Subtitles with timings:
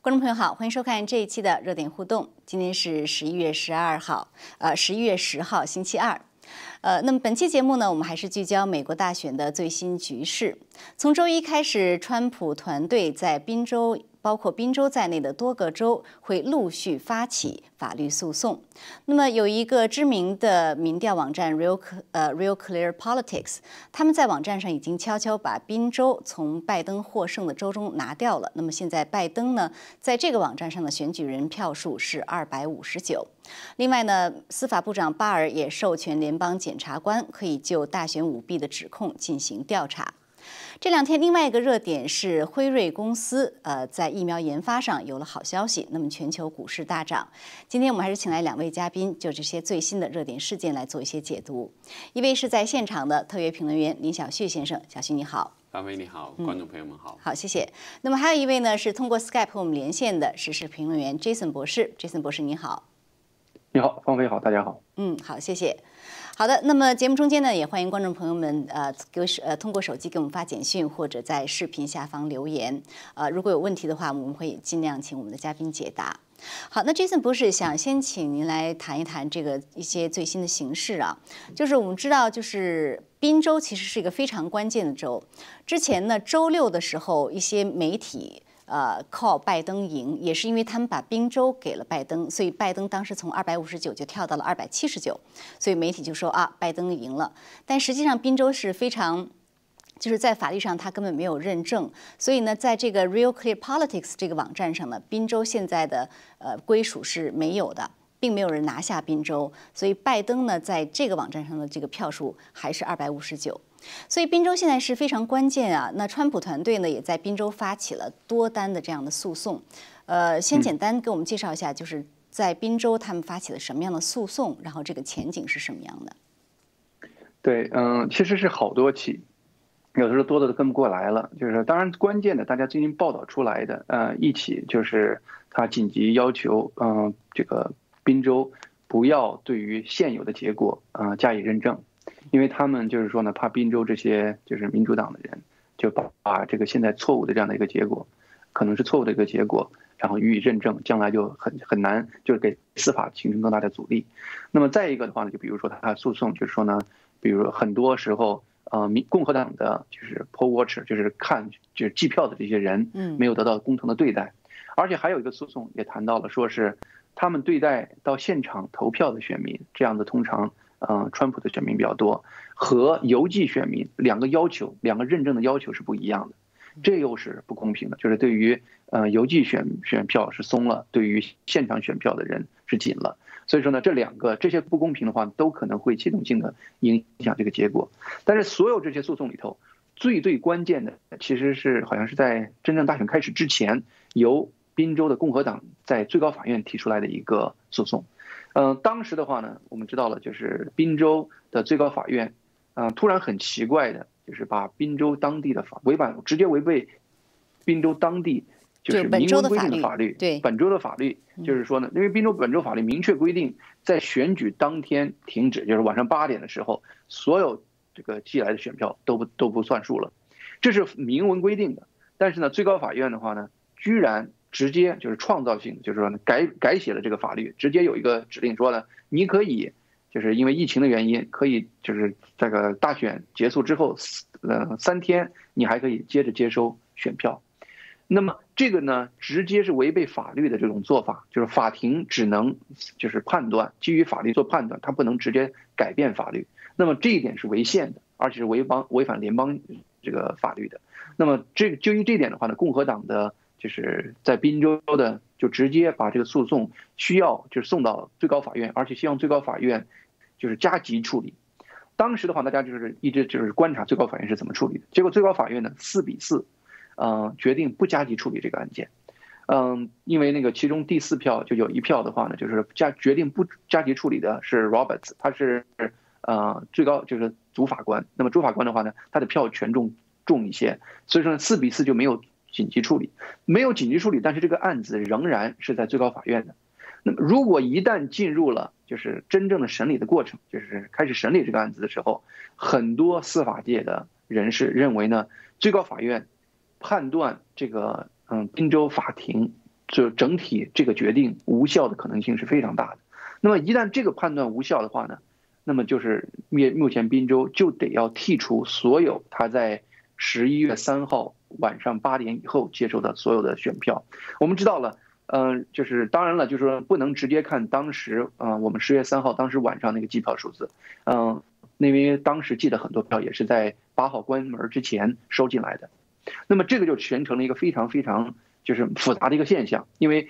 [0.00, 2.28] 观众朋友好，欢迎收看这一期的热点互动。
[2.44, 4.28] 今天是十一月十二号，
[4.58, 6.20] 呃，十一月十号，星期二。
[6.82, 10.58] 呃，那么本期节目呢，我们还是聚焦美国大选的最新局势。
[10.98, 13.98] 从周一开始，川普团队在宾州。
[14.24, 18.58] 包括宾州在内的多个州会陆续发起法律诉讼。
[19.04, 21.78] 那么，有一个知名的民调网站 Real
[22.12, 23.58] 呃 Real Clear Politics，
[23.92, 28.50] 他们在网站上已经悄悄把宾州从拜登获胜的州中拿掉了。
[28.54, 29.70] 那么现在拜登呢，
[30.00, 33.26] 在这个网站上的选举人票数是二百五十九。
[33.76, 40.14] 另外呢，司法部长巴尔也授权联邦检察官可以就大选舞弊的指控进行调查。
[40.80, 45.86] 这两天，另外一个热点是辉瑞公司，呃，在疫苗研发上有了好消息。
[45.90, 47.28] 那么，全球股市大涨。
[47.68, 51.72] 今天我们还是请来两位嘉宾，就这些最新的热点事件来做一些解读。
[52.12, 55.54] 一位是在现场的特约评论员林小旭先生，小旭你好。
[55.70, 57.16] 大飞你好，观众朋友们好。
[57.22, 57.68] 好，谢谢。
[58.02, 62.88] 那么还有一位呢，是通过 Skype 和我们连线的时事评论员 Jason 博士，Jason 博士你好。
[63.72, 64.80] 你好，方飞好，大家好。
[64.96, 65.76] 嗯，好，谢谢。
[66.36, 72.82] 好的，那么节目中间呢，也欢迎观众朋友们呃给我呃通过手机给我们发简讯或者在视频下方留言。
[73.14, 76.18] 呃，如果有问题的话，我们会尽量请我们的嘉宾解答。
[76.68, 81.16] 好，那 Jason 博士想先请您来谈一谈这个一些最新的形势啊。
[81.54, 85.22] 就是我们知道，就是宾州其实是一个非常关键的州。
[85.64, 88.42] 之前呢，周六的时候，一些媒体。
[88.66, 95.20] 呃，靠拜登赢，也是因为他们把宾州给了拜登，所以拜登当时从二百五十九就跳到了二百七十九，
[95.58, 97.30] 所以媒体就说啊，拜登赢了。
[97.66, 99.28] 但实际上，宾州是非常，
[99.98, 113.60] 就是在法律上他根本没有认证，所以呢，在这个 Real Clear Politics 这个网站上呢，宾州现在的呃归属是没有的，并没有人拿下宾州，所以拜登呢在这个网站上的这个票数还是二百五十九。
[114.08, 115.90] 所以宾州现在是非常关键啊。
[115.94, 119.62] 那川普团队呢，也在宾州发起了多单的这样的诉讼。
[120.06, 127.08] 呃，先简单给我们介绍一下，就是在宾州他们发起了什么样的诉讼，然后这个前景是什么样的？
[127.40, 129.22] 对，嗯，其实是好多起，
[129.94, 131.30] 有的时候多的都跟不过来了。
[131.38, 135.20] 就是当然关键的，大家最近报道出来的，呃，一起就是
[135.50, 137.72] 他紧急要求，嗯，这个
[138.02, 138.52] 宾州
[138.88, 141.82] 不要对于现有的结果啊加以认证。
[142.34, 145.40] 因为他们就是说呢，怕宾州这些就是民主党的人，
[145.78, 148.08] 就把把这个现在错误的这样的一个结果，
[148.52, 154.04] 可能是错误的一个结果，然后予以认证，将来就很很难，就是给司法形成更大的阻力。
[154.50, 156.80] 那么再一个的话呢，就比如说他诉讼，就是说呢，
[157.20, 164.32] 比如很多时候，呃，民共和党的就是 poll watcher，就是看就是计票的这些人，嗯，没有得到公平的对待，
[164.76, 166.76] 而且还有一个诉讼也谈到了，说是
[167.14, 170.50] 他们对待到现场投票的选民，这样的通常。
[170.88, 172.24] 嗯，川普的选民比较多，
[172.54, 176.34] 和邮寄选民两个要求、两个认证的要求是不一样的，
[176.82, 177.96] 这又是不公平的。
[177.96, 183.16] 就是对于呃邮寄选选票是松了，对于现场选票的人是紧了。
[183.46, 187.90] 所以说呢，这两个这些不公平的话，都可能会系统性的影响这个结果。
[188.24, 189.58] 但是所有这些诉讼里头，
[189.96, 193.82] 最最关键的其实是好像是在真正大选开始之前，
[194.14, 198.04] 由宾州的共和党在最高法院提出来的一个诉讼。
[198.54, 202.32] 嗯，当时的话呢，我们知道了，就是滨州的最高法院，
[202.74, 206.88] 嗯，突然很奇怪的，就是把滨州当地的法违反，直接违背
[207.64, 208.44] 滨州当地
[208.84, 220.12] 就是明文规定的法律，对本州的法律，就是说呢，因为滨州本州法律明确规定，在选举当天停止，就是晚上八点的时候，所有这个寄来的选票都不都不算数了，
[220.60, 221.88] 这是明文规定的。
[222.16, 224.30] 但是呢，最高法院的话呢，居然。
[224.54, 229.72] 直接就是创造性，就是说改改写了这个法律，直接有一个指令说呢，你可以
[230.12, 233.96] 就是因为疫情的原因，可以就是这个大选结束之后，
[234.42, 237.42] 呃三天你还可以接着接收选票。
[238.06, 242.54] 那么这个呢，直接是违背法律的这种做法，就是法庭只能
[242.96, 246.46] 就是判断，基于法律做判断，它不能直接改变法律。
[246.76, 249.58] 那么这一点是违宪的，而且是违邦违反联邦
[250.00, 250.80] 这个法律的。
[251.16, 253.34] 那么这个就于这点的话呢，共和党的。
[253.64, 259.86] 就是在滨州的，就直接把这个诉讼需要就是送到最高法院，而且希望最高法院
[260.36, 261.32] 就是加急处理。
[261.96, 264.84] 当时的话，大家就是一直就是观察最高法院是怎么处理的。
[264.90, 266.44] 结果最高法院呢四比四，
[266.96, 268.90] 嗯，决定不加急处理这个案件。
[269.46, 275.64] 嗯，因为那个其中第四票就有一票的话呢，就是加决定不加急处理的是 Roberts，他是
[276.20, 278.04] 呃最高就是主法官。
[278.14, 279.94] 那么主法官的话呢，他的票权重
[280.26, 282.20] 重一些，所以说四比四就没有。
[282.54, 283.10] 紧急处理
[283.44, 286.54] 没有紧急处理，但是这个案子仍然是在最高法院的。
[287.02, 292.24] 那么如果一旦进入了就是真正的审理的过程，就是开始审理这个案子的时候，
[292.56, 295.26] 很多司法界的人士认为呢，
[295.58, 296.26] 最高法院
[296.80, 299.52] 判断这个嗯滨州法庭
[299.88, 302.98] 就整体这个决定无效的可能性是非常大的。
[303.40, 305.18] 那么一旦这个判断无效的话呢，
[305.64, 309.82] 那么就是目目前滨州就得要剔除所有他在
[310.16, 314.04] 十一月三号晚上八点以后接收的所有的选票。
[314.40, 314.98] 我们知道了。
[315.26, 320.68] 嗯，就是当然了，就是说不能直接看当时，嗯，我们十月三号当时晚上那个计票数字，
[321.04, 321.42] 嗯，
[321.78, 325.88] 因为当时寄的很多票也是在八号关门之前收进来的，
[326.46, 328.34] 那么这个就形成了一个非常非常
[328.64, 330.28] 就是复杂的一个现象，因为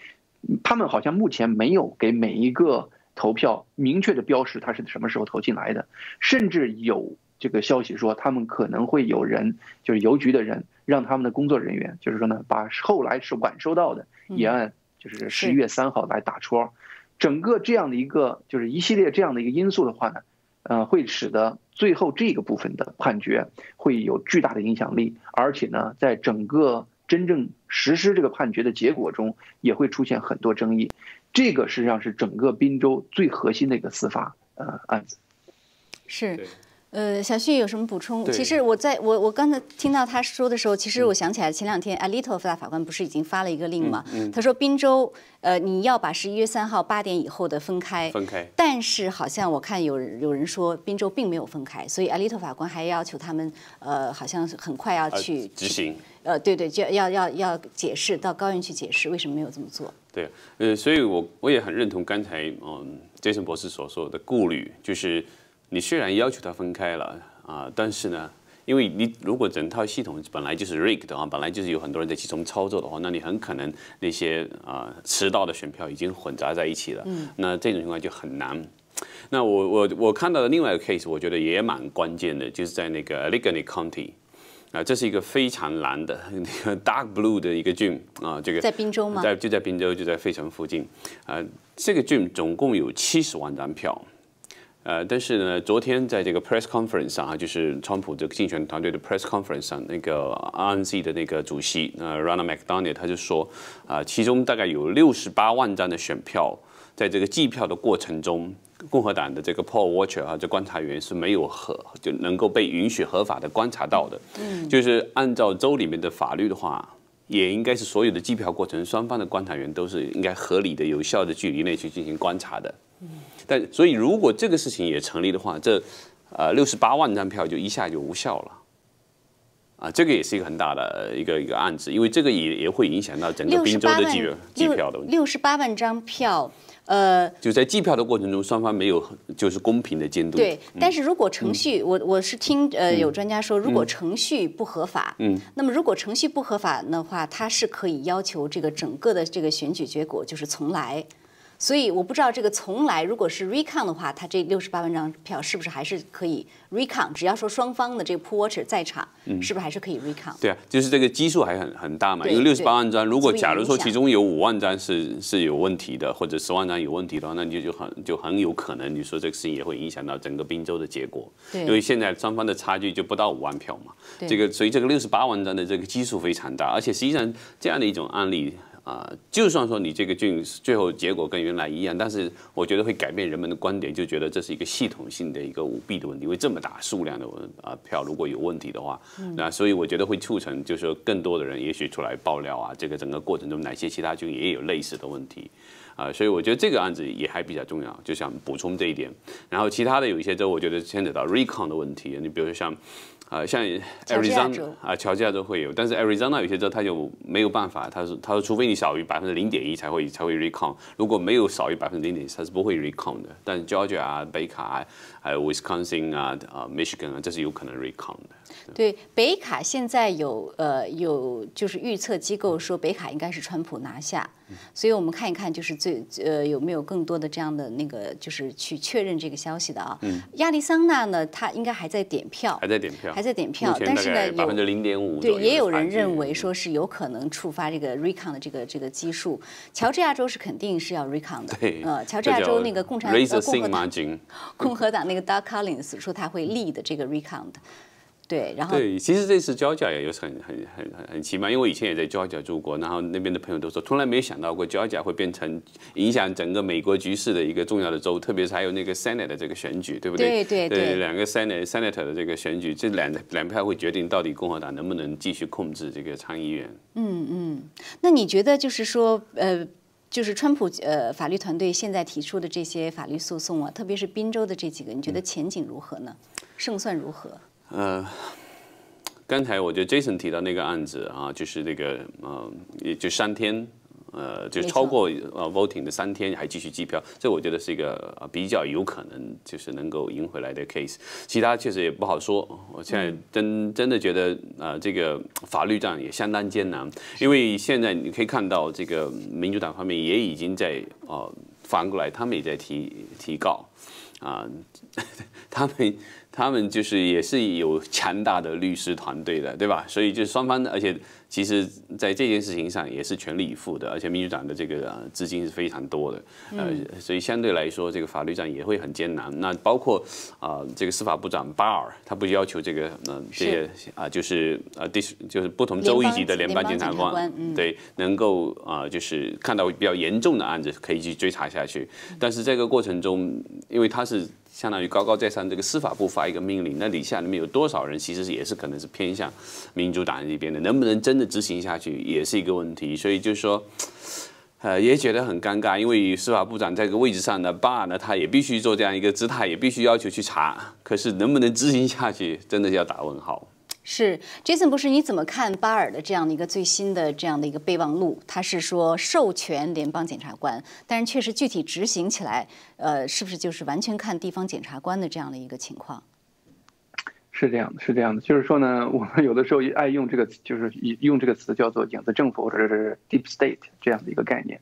[0.62, 5.88] 他们好像目前没有给每一个投票明确的标识，他是什么时候投进来的，
[6.20, 14.72] 甚至有这个消息说他们可能会有人就是邮局的人让他们的工作人员，就是说呢，把后来是晚收到的也按。
[14.96, 16.72] 就是十一月三号来打戳，
[17.18, 20.20] 整个这样的一个就是一系列这样的一个因素的话呢，
[20.62, 23.46] 呃，会使得最后这个部分的判决
[23.76, 30.90] 会有巨大的影响力，而且呢，在整个真正实施这个判决的结果中也会出现很多争议。
[31.34, 35.18] 这个实际上是整个滨州最核心的一个司法呃案子。
[36.06, 36.46] 是。
[36.94, 38.24] 呃，小旭有什么补充？
[38.30, 44.04] 其实我在我我刚才听到他说的时候，其实我想起来前两天 Alito 大法官不是已经发了一个令吗？
[44.32, 48.46] 他说滨州呃你要把十一月三号八点以后的分开，分开。
[48.54, 55.96] 但是好像我看有有人说滨州并没有分开，所以 Alito 法官还要求他们呃好像很快要去执行。
[56.22, 59.92] 呃，对对，就要要要解释到高院去解释为什么没有这么做。
[60.12, 65.26] 对，呃，所以我我也很认同刚才嗯 Jason 博士所说的顾虑，就是。
[65.70, 68.30] 你虽然要求它分开了啊，但是呢，
[68.64, 77.02] 因为你如果整套系统本来就是 rig 的话，本来就是有很多人在其中操作的话，那你很可能那些啊迟到的选票已经混杂在一起了。
[77.06, 77.28] 嗯。
[77.36, 78.64] 那这种情况就很难。
[79.30, 84.10] 那我我我看到的另外一个 case，我觉得也蛮关键的，就是在那个 Allegheny County
[84.70, 89.20] 啊，这是一个非常蓝的那个 dark blue 的一个郡啊，这个在滨州吗？
[89.20, 90.86] 在就在滨州，就在费城附近
[91.26, 91.44] 啊。
[91.74, 94.00] 这个郡总共有七十万张票。
[94.84, 103.48] 呃，但是呢，昨天在这个 press conference 上啊，就是川普这个竞选团队的 press conference 上，那个 RNC 的那个主席呃 Ronald McDonald 他就说，
[103.86, 106.54] 啊，其中大概有六十八万张的选票，
[106.94, 108.54] 在这个计票的过程中，
[108.90, 114.20] 共和党的这个 poll watcher 啊，这观察员是没有合就能够被允许合法的观察到的。
[114.38, 116.86] 嗯，就是按照州里面的法律的话，
[117.28, 122.74] 也应该是所有的计票过程双方的观察员都是应该合理的、有效的距离内去进行观察的。
[123.04, 123.20] 嗯。
[123.46, 125.82] 但所以，如果这个事情也成立的话，这
[126.30, 128.52] 呃六十八万张票就一下就无效了，
[129.76, 135.12] 啊，这个也是一个很大的一个一个案子，因为这个也也会影响到整个滨州的计计票的问题。
[135.12, 136.50] 六十八万张票，
[136.86, 139.06] 呃，就在计票的过程中，双方没有
[139.36, 140.38] 就是公平的监督。
[140.38, 151.04] 对，但是如果程序，我我是听呃有专家说，如果程序不合法，嗯，那么如果程序不合法的话，他是可以要求这个整个的这个选举结果就是重来。
[151.64, 157.14] 所以我不知道这个从来如果是 recount 的话，他这六十八万张票是不是还是可以 recount？
[157.14, 159.08] 只要说双方的这个 poll watcher 在场，
[159.40, 160.38] 是不是还是可以 recount？
[160.42, 162.28] 对啊，就是这个基数还很很大嘛。
[162.28, 171.32] 因为六十八万张，如果假如说其中有五万张是是有问题的，或者十万张有问题的话，那你就很就很有可能你说这个事情也会影响到整个滨州的结果。
[171.54, 173.94] 因为现在双方的差距就不到五万票嘛。
[174.28, 178.52] 这个所以这个六十八万张的这个基数非常大，而且实际上这样的一种案例。
[178.84, 187.26] 啊，就算说你这个菌最后结果跟原来一样，但是我觉得会改变人们的观点，就觉得这是一个系统性的一个舞弊的问题，因为这么大数量的
[187.62, 189.00] 啊票如果有问题的话，
[189.34, 195.50] 那所以我觉得会促成，就是说更多的人也许出来爆料啊，这个整个过程中哪些其他菌也有类似的问题，
[195.96, 199.10] 啊，所以我觉得这个案子也还比较重要，就想补充这一点。
[199.48, 202.76] 然后其他的有一些州，我觉得牵扯到 recon 的问题，你比如说像。
[203.28, 203.64] 啊，像
[204.06, 213.30] Arizona 啊，乔治亚州会有，但是 Arizona 有些州它就没有办法，它是它说除非你少于百分之零点一才会才会 recount，如果没有少于百分之零点一，它是不会 recount 的。
[213.42, 214.86] 但 Georgia 啊、北卡
[215.24, 218.74] 还有 Wisconsin 啊、啊 Michigan 啊，这是有可能 recount 的。
[218.74, 224.28] 对，北卡现在有呃有就是预测机构说北卡应该是川普拿下，
[224.74, 229.98] 所以我们看一看就是最呃有没有更多的这样的那个就是去确认这个消息的啊。
[230.34, 239.40] 亚利桑那呢，它应该还在点票，还在点票，还在点票，但是呢百分之零点五，对，也有人认为说是有可能触发这个 recount 的这个这个基数。
[239.72, 243.90] 乔治亚州是肯定是要 recount 的，对，呃，乔治亚州那个共产共和党
[244.56, 247.54] 共和党那个 Doug Collins 说他会立的这个 recount。
[248.26, 255.60] 对，然后对，其实这次交甲也有很很很很很奇妙，因为我以前也在交甲住过，然后那边的朋友都说，从来没有想到过交甲会变成
[255.96, 260.42] 影响整个美国局势的一个重要的州，特别是还有那个 Senate 的这个选举，对不对？
[260.42, 266.74] 对对对，两个 Senate Senator 的这个选举，这两两票会决定到底共和党能不能继续控制这个参议院。
[266.94, 267.62] 嗯嗯，
[268.00, 269.68] 那你觉得就是说，呃，
[270.14, 276.14] 就是川普呃法律团队现在提出的这些法律诉讼啊，特别是宾州的这几个，你觉得前景如何呢？
[276.56, 277.36] 胜算如何？
[277.70, 278.06] 呃。
[279.26, 283.66] 刚才我觉得 Jason 提到那个案子啊，就是那个呃，也就三天，
[284.14, 290.96] 呃，就超过呃 voting 的三天还继续计票，这我觉得是一个比较有可能就是能够赢回来的 case。
[291.26, 292.46] 其他确实也不好说。
[292.72, 296.88] 我现在真真的觉得呃，这个法律战也相当艰难，
[297.20, 303.68] 因为现在你可以看到这个民主党方面也已经在呃反过来，他们也在提提告
[304.20, 304.46] 啊，
[305.50, 305.96] 他们。
[306.36, 309.84] 他们就是也是有强大的律师团队的，对吧？
[309.86, 310.92] 所以就双方，而且
[311.28, 311.66] 其实
[311.98, 316.22] 在这件事情上也是全力以赴的，而且民主党的这个资金是非常多的，
[316.56, 319.40] 呃，所以相对来说这个法律战也会很艰难。
[319.40, 320.04] 那包括
[320.38, 331.88] 啊，这个司法部长巴尔，他不要求这个嗯这些啊，就是啊，第就是不同州一级的联邦检察官，对，能够啊，就是看到比较严重的案子可以去追查下去。
[332.18, 334.24] 但是这个过程中，因为他是。
[334.54, 339.28] 相当于高高在上，这个司法部发一个命令，那底下里面有多少人，其实也是可能是偏向
[339.74, 342.96] 民主党这边的，能不能真真的执行下去，也是一个问题。
[342.96, 343.64] 所以就是说，
[344.58, 353.46] 呃，也觉得很尴尬，因为司法部长在这个位置上呢，爸呢，他也必须做这样一个姿态，也必须要求去查，可是能不能执行下去，真的要打问号。
[353.84, 358.20] 是，Jason 博士，你怎么看巴尔的这样的一个最新的这样的一个备忘录？
[358.26, 366.02] 他是说授权联邦检察官，但是确实具体执行起来，呃，是不是就是完全看地方检察官的这样的一个情况？
[367.36, 374.60] 是这样的，是这样的，就是说呢，我们有的时候爱用这个，就是用这个词叫做影子政府或者是 deep state 这样的一个概念。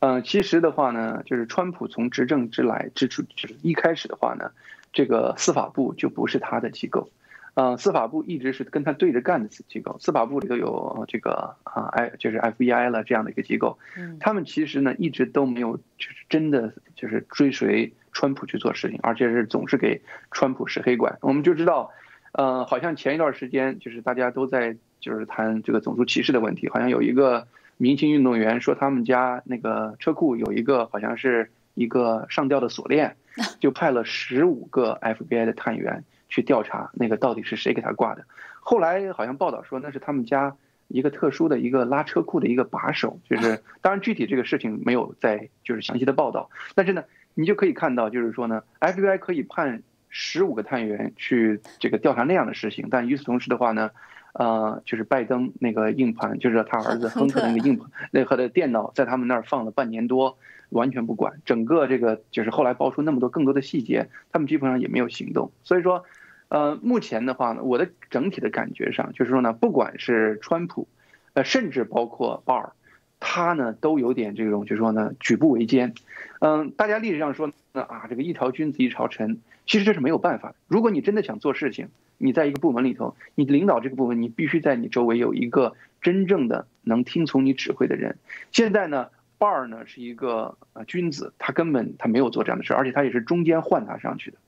[0.00, 4.50] 嗯，其实的话呢，就是川普从执政之来之初，就是一开始的话呢，
[4.94, 7.10] 这个司法部就不是他的机构。
[7.52, 9.98] 嗯，司法部一直是跟他对着干的机构。
[9.98, 13.78] 司法部里头有这个啊，I 就是 FBI 了这样的一个机构。
[13.96, 21.18] 嗯，他们其实呢一直都没有就是真的就是追随川普去做事情，而且是总是给川普使黑管。
[21.22, 21.90] 我们就知道，
[22.36, 33.16] 呃，好像前一段时间就是大家都在就是谈这个种族歧视的问题，好像有一个明星运动员说他们家那个车库有一个好像是一个上吊的锁链，
[33.58, 36.04] 就派了十五个 FBI 的探员。
[36.28, 38.24] 去调查那个到底是谁给他挂的，
[38.58, 40.56] 后来好像报道说那是他们家
[40.88, 49.84] 一个特殊的一个拉车库的一个把手，就是 当然具体这个事情没有在就是详细的报道，但是呢，你就可以看到就是说呢，FBI 可以判
[50.18, 53.90] 十五个探员去这个调查那样的事情，但与此同时的话呢，
[54.32, 60.38] 呃，就是拜登那个硬盘，就是他儿子亨特那个硬盘那和的电脑在他们那儿放了半年多。
[60.70, 65.52] 完全不管，整个这个就是后来爆出那么多更多的细节，他们基本上也没有行动。
[65.62, 66.04] 所以说，
[66.48, 70.88] 呃，目前的话呢，我的整体的感觉上就是说呢，不管是川普，
[71.34, 72.72] 呃，甚至包括鲍尔，
[73.20, 75.94] 他呢都有点这种，就是说呢举步维艰。
[76.40, 80.54] 嗯，大家历史上说呢啊，这个一朝君子一朝臣，其实这是没有办法。
[80.68, 88.16] 如果你真的想做事情，你在一个部门里头，你领导这个部门，你必须在你周围有一个真正的能听从你指挥的人。
[88.52, 89.08] 现在呢？
[89.38, 94.38] 鲍尔呢是一个呃君子，他根本他没有做这样的事，而且他也是中间换他上去的。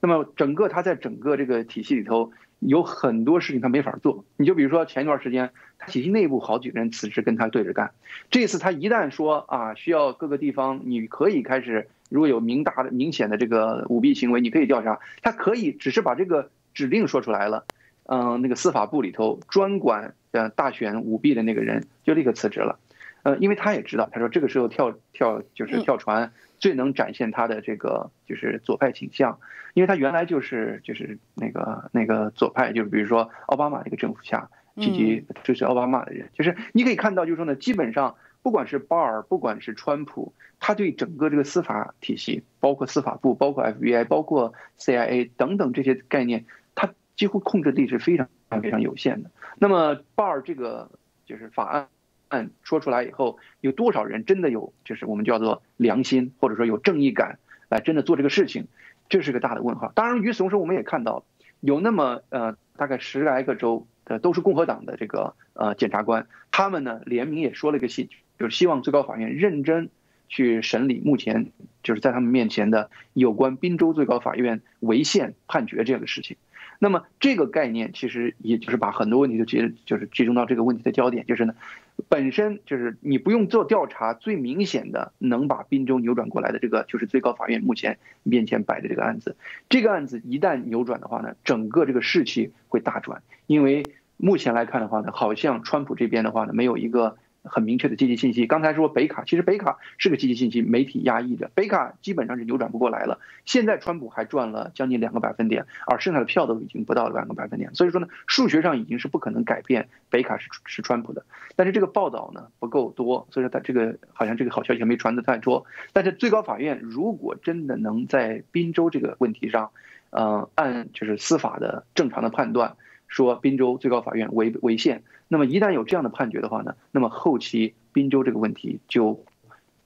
[0.00, 2.30] 那么整个他在整个这个体系里头
[2.66, 4.24] 有很多事情他没法做。
[4.36, 7.92] 你就比如说前一段时间，他体系内部好几个人辞职跟他对着干。
[8.30, 14.98] 这次他一旦说啊需要各个地方你可以开始，如果有明大的明显的这个舞弊行为，你可以调查。
[15.22, 17.64] 他可以只是把这个指令说出来了，
[18.04, 22.78] 嗯，那个司法部里头专管呃大选舞弊的那个人就立刻辞职了。
[23.22, 26.30] 呃，因为他也知道，他说这个时候跳跳就是跳船，
[26.64, 29.38] 最能展现他的这个就是左派倾向，
[29.74, 48.26] 因为他原来就是就是那个那个左派，就是比如说奥巴马那个政府下积极支持奥巴马的人，就是你可以看到，就是说呢，基本上不管是鲍尔，不管是川普，他对整个这个司法体系，包括司法部，包括 FBI，包括 CIA 等等这些概念，他几乎控制力是非常
[48.62, 49.30] 非常有限的。
[49.58, 50.90] 那么鲍尔这个
[51.26, 51.88] 就是法案。
[52.62, 57.38] 说出来以后，有多少人真的有就是我们叫做良心，或者说有正义感
[57.68, 58.66] 来真的做这个事情，
[59.08, 59.92] 这是个大的问号。
[59.94, 61.24] 当然，与此同时，我们也看到
[61.60, 69.90] 有那么呃大概十来个州的都是共和党的这个呃检察官，他们呢联名也说了一个信，就是希望最高法院认真
[70.28, 76.36] 去审理目前就是在他们面前的有关滨州最高法院违宪判决这样的事情。
[76.80, 81.54] 那么这个概念其实也就是把很多问题就集就是集中到这个问题的焦点，就是呢，
[82.08, 89.36] 本身就是你不用做调查，最明显的能把滨州扭转过来的这个就是最高法院目前面前摆的这个案子，
[89.68, 93.82] 这个案子一旦扭转的话呢，整个这个士气会大转，因为
[94.16, 97.16] 目前来看的话呢，好像川普这边的话呢没有一个。
[97.44, 98.46] 很明确的积极信息。
[98.46, 103.20] 刚才说北卡，其实北卡是个积极信息，媒体压抑着，北卡基本上是扭转不过来了。
[103.44, 111.24] 现在川普还赚了将近两个百分点，而剩下的票都已经不到两个百分点，所以说呢，数学上已经是不可能改变北卡是是川普的。
[111.56, 115.66] 但是这个报道呢不够多，所以说他这个好像这个好消息还没传得太多。
[115.92, 119.70] 但是最高法院如果真的能在宾州这个问题上，
[120.10, 122.76] 呃，按就是司法的正常的判断。
[123.14, 129.24] 说滨州最高法院违违宪，那么一旦有这样的判决的话呢，那么后期滨州这个问题就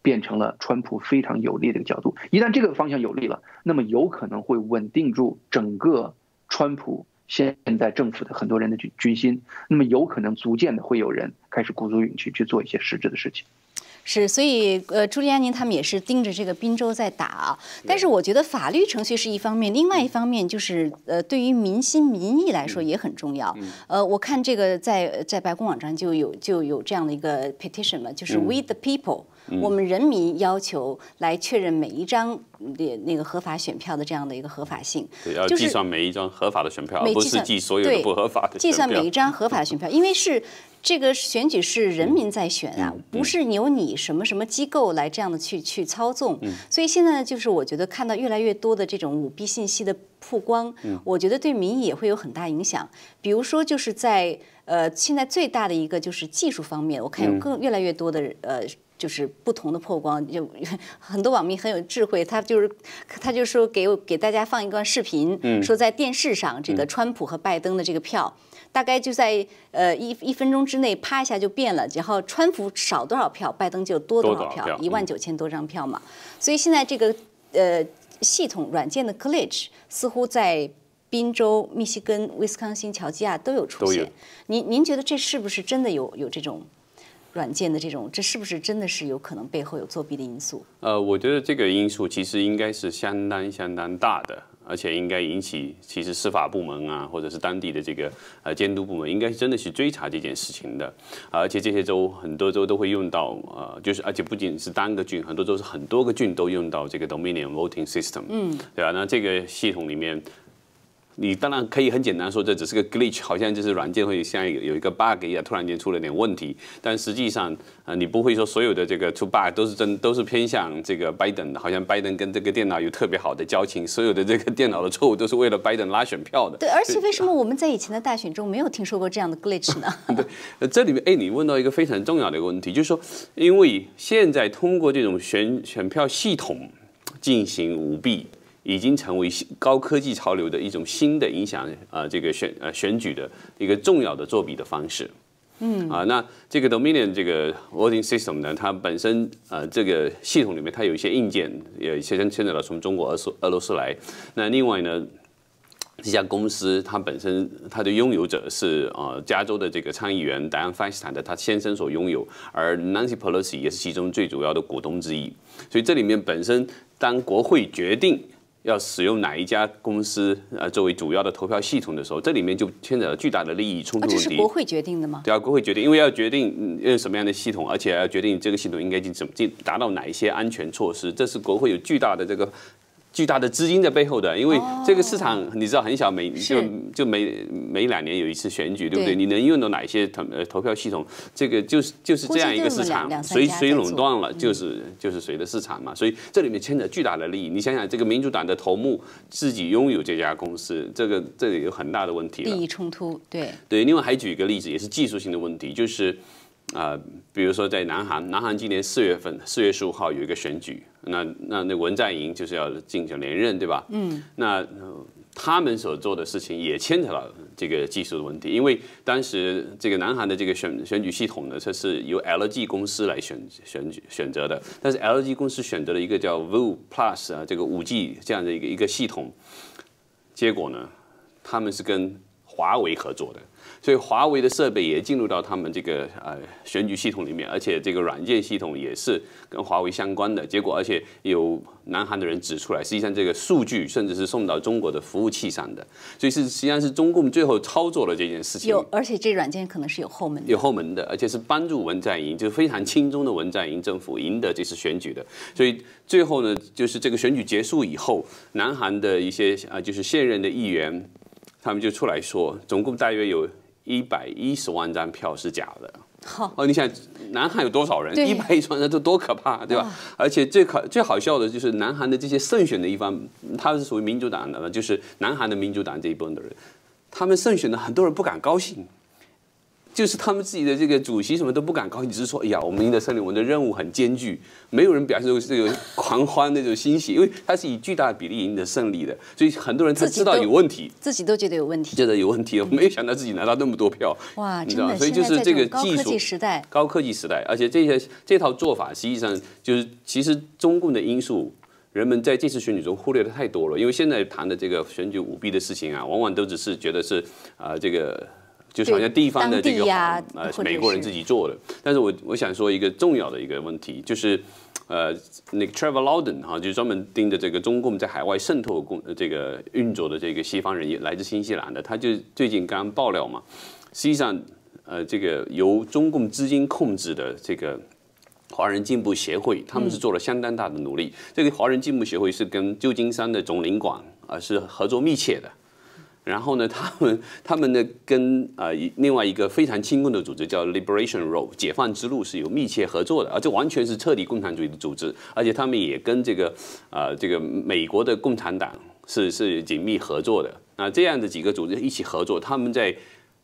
[0.01, 2.17] 变成了川普非常有利的一个角度。
[2.31, 6.15] 一旦这个方向有利了，那么有可能会稳定住整个
[6.49, 13.45] 川普现在政府的很多人的军军心，那么有可能逐渐的会有人开始鼓足勇气去做一些实质的事情。
[14.11, 23.55] 是，所以呃，朱利安尼他们也是盯着这个宾州在打，但是我觉得法律程序是一方面，另外一方面就是呃，对于民心民意来说也很重要。
[23.87, 29.25] 呃，我看这个在在白宫网站就有就有这样的一个 petition 嘛，就是 We the people，
[29.61, 32.39] 我们人民要求来确认每一张
[32.77, 38.59] 的那个合法选票的这样的一个合法性，对，要计算每一张合法的选票，而不是计所有的不合法的。
[38.59, 40.43] 计算每一张合法的选票，因为是。
[40.81, 46.39] 这个选举是人民在选啊，不是由你什么什么机构来这样的去去操纵。
[46.71, 52.89] 所以现在呢，就是我觉得看到越来越多的这种舞弊信息的曝光，我觉得对民意也会有很大影响。
[53.21, 58.63] 比如说，就是在呃现在最大的一个就是技术方面，我看有更越来越多的呃
[58.99, 60.47] 就是不同的曝光，就
[60.99, 62.71] 很多网民很有智慧，他就是
[63.21, 68.37] 他就说给给大家放一段视频，说在电视上这个川普和拜登的这个票。
[68.71, 71.89] 大概就在呃一一分钟之内，啪一下就变了。
[71.95, 76.01] 然后川普少多少票，拜登就多多少票，一万九千多张票嘛。
[76.39, 77.13] 所以现在这个
[77.53, 77.83] 呃
[78.21, 80.71] 系统软件的 glitch 似乎在
[81.09, 84.13] 宾州、密西根、威斯康星、乔治亚都有出现。
[84.49, 86.63] 您您觉得这是不是真的有有这种
[87.33, 88.09] 软件的这种？
[88.13, 90.65] 这是不是真的是有可能背后有作弊的因素？
[90.81, 94.43] 呃，我觉得这个因素其实应该是相当相当大的。
[94.71, 98.13] 而且应该引起，其实司法部门啊，或者是当地的这个
[98.43, 100.93] 呃监督部门，应该是真的去追查这件事情的。
[101.31, 108.91] 而且这些州很多州都会用到，呃，就是而且不仅是单个郡，很多州是很多个郡都用到这个 Dominion Voting System，嗯，对吧？
[108.93, 110.23] 那这个系统里面。
[111.21, 116.57] 你当然可以很简单说，这只是个 glitch，好像就是软件会像有有一个 bug 一样，突然间出了点问题。
[116.81, 117.53] 但实际上，
[117.85, 126.57] 啊，你不会说所有的这个出 bug 都是真，都是偏向这个拜登的，好像 Biden 跟这个电脑有特别好的交情，所有的这个 电脑的错误都是为了 Biden 拉选票的。
[126.57, 129.93] 对，而且为什么我们在以前的大选中没有听说过这样的 glitch 呢？
[130.61, 133.01] 对，这里面，哎，你问到一个非常重要的一个问题，就是说，
[133.35, 136.71] 因为现在通过这种选选票系统
[137.21, 138.29] 进行舞弊。
[138.69, 145.11] 已经成为高科技潮流的一种新的影响，呃，这个选呃选举的一个重要的作弊的方式。
[145.61, 153.97] 嗯啊，那这个 Dominion 这个 voting system 呢，它本身呃这个系统里面它有一些硬件，有一些牵扯到从中国、俄罗俄罗斯来。
[154.35, 155.03] 那另外呢，
[156.03, 165.33] 这家公司它本身它的拥有者是呃加州的这个参议员 Dianne Feinstein 的他先生所拥有，而 Nancy Pelosi 也是其中最主要的股东之一。
[165.71, 168.23] 所以这里面本身当国会决定。
[168.69, 174.25] 要使用哪一家公司呃作为主要的投票系统的时候，这里面就牵扯了巨大的利益冲突问题。
[174.25, 175.23] 这是国会决定的吗？
[175.25, 182.47] 对啊，国会决定，因为要决定用什么样的系统，而且要决定这个系统应该进怎么进，达到哪一些安全措施，这是国会有巨大的这个。
[183.19, 186.63] 巨大的资金在背后的，因为这个市场你知道很小，每就
[186.95, 189.17] 就每每两年有一次选举，对不对？
[189.17, 191.05] 你能用到哪些投呃投票系统？
[191.35, 195.93] 这个就是就是这样一个市场，谁谁垄断了，就是就是谁的市场嘛。
[195.93, 197.49] 所以这里面牵扯巨大的利益。
[197.49, 202.45] 你想想，这个民主党的头目自己拥有这家公司，这个这里有很大的问题。
[202.45, 203.85] 利益冲突，对对。
[203.85, 206.17] 另外还举一个例子，也是技术性的问题，就是
[206.75, 206.99] 啊，
[207.33, 210.83] 比如说在南韩，南韩今年四月份四月十五号有一个选举。
[211.03, 213.85] 那那那文在寅就是要竞选连任，对吧？
[213.89, 214.23] 嗯。
[214.37, 214.67] 那
[215.35, 217.25] 他们所做的事情也牵扯到
[217.57, 229.33] 这个技术的问题，因为当时这个南韩的这个选选举系统呢，它是由 LG 公司来选选举选择的，但是 LG 公司选择了一个叫 View Plus 啊，这个五 G 这样的一个一个系统，
[230.35, 230.89] 结果呢，
[231.43, 233.41] 他们是跟华为合作的。
[233.81, 240.47] 所以华为的设备也进入到他们这个呃选举系统里面，而且这个软件系统也是跟华为相关的。
[240.47, 245.87] 结果，而且有南韩的人指出来，实际上这个数据甚至是送到中国的服务器上的，
[246.19, 248.69] 所以是实际上是中共最后操作了这件事情。
[248.69, 250.51] 有，而且这软件可能是有后门的。
[250.51, 255.25] 有后门的，而且是帮助文在寅，就是非常轻松的文在寅政府赢得这次选举的。
[255.55, 261.09] 所以最后呢，就是这个选举结束以后，南韩的一些啊，就是现任的议员，
[261.63, 263.49] 他们就出来说，总共大约有。
[263.89, 265.91] 一百一十万张票是假的。
[266.27, 266.87] 好哦，你想
[267.31, 268.15] 南韩有多少人？
[268.29, 269.91] 一百一十万人，这多可怕，对吧？
[270.19, 273.19] 而且最可最好笑的就是南韩的这些胜选的一方，
[273.57, 276.53] 他是属于民主党的，就是南韩的民主党这一部分的人，
[277.11, 278.87] 他们胜选的很多人不敢高兴。
[279.99, 294.17] 就是他们自己的这个主席什么都不敢高兴，只是说：“哎呀，我们赢得胜利，我们的任务很艰巨。”没有人表示这个狂欢那种欣喜，因为他是以巨大的比例赢得胜利的，所以很多人他知道有问题，自己都觉得有问题，觉得有问题，没有想到自己拿到那么多票。
[294.37, 301.53] 哇，你知道，所以就是这个技术时代，高科技时代，而且这些这套做法实际上就是其实中共的因素，
[301.93, 303.77] 人们在这次选举中忽略的太多了。
[303.77, 307.21] 因为现在谈的这个选举舞弊的事情啊，往往都只是觉得是
[307.57, 308.25] 啊这个。
[308.85, 314.41] 就好像地方的这个呃美国人自己做的，但是我我想说一个重要的一个问题，就是
[314.87, 315.15] 呃
[315.53, 323.43] 那个 Trevor Loudon 哈，就专门盯着这个中共在海外渗透工这个运作的这个西方人，也来自新西兰的，他就最近刚爆料嘛，
[323.93, 324.39] 实际上
[324.85, 327.79] 呃这个由中共资金控制的这个
[328.51, 331.13] 华人进步协会，他们是做了相当大的努力。
[331.35, 335.51] 这个华人进步协会是跟旧金山的总领馆啊是合作密切的。
[336.29, 346.55] 然后呢， 他们他们呢跟呃另外一个非常亲共的组织叫 Liberation Road 解放之路是有密切合作的，而这完全是彻底共产主义的组织，而且他们也跟这个
[346.91, 348.71] 呃这个美国的共产党
[349.07, 350.55] 是是紧密合作的。
[350.77, 352.95] 那这样的几个组织一起合作，他们在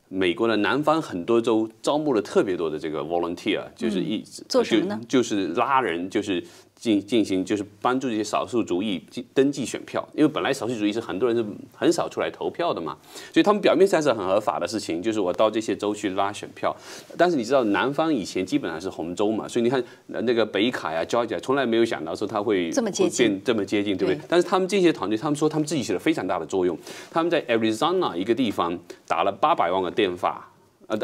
[0.08, 5.00] 美国的南方很多州招募了特别多的这个 volunteer，就是一做什么呢？
[5.08, 6.44] 就是拉人，就是。
[6.84, 11.42] 进进行就是帮助这些少数族裔登登记选票，因为本来少数族裔是很多人是
[11.74, 12.94] 很少出来投票的嘛，
[13.32, 16.76] 所以他们表面上是很合法的事情，就是我到这些州去拉选票。
[17.16, 24.20] 但是你知道南方以前基本上是红州嘛，所以你看那个北卡呀、交界从来没有想到说他会这么接近，这么接近，对不对？
[24.28, 26.76] 但是他们这些团队，他们说他们自己起了非常大的作用。
[27.10, 30.46] 他们在 Arizona 一个地方打了八百万个电话，
[30.88, 30.98] 呃，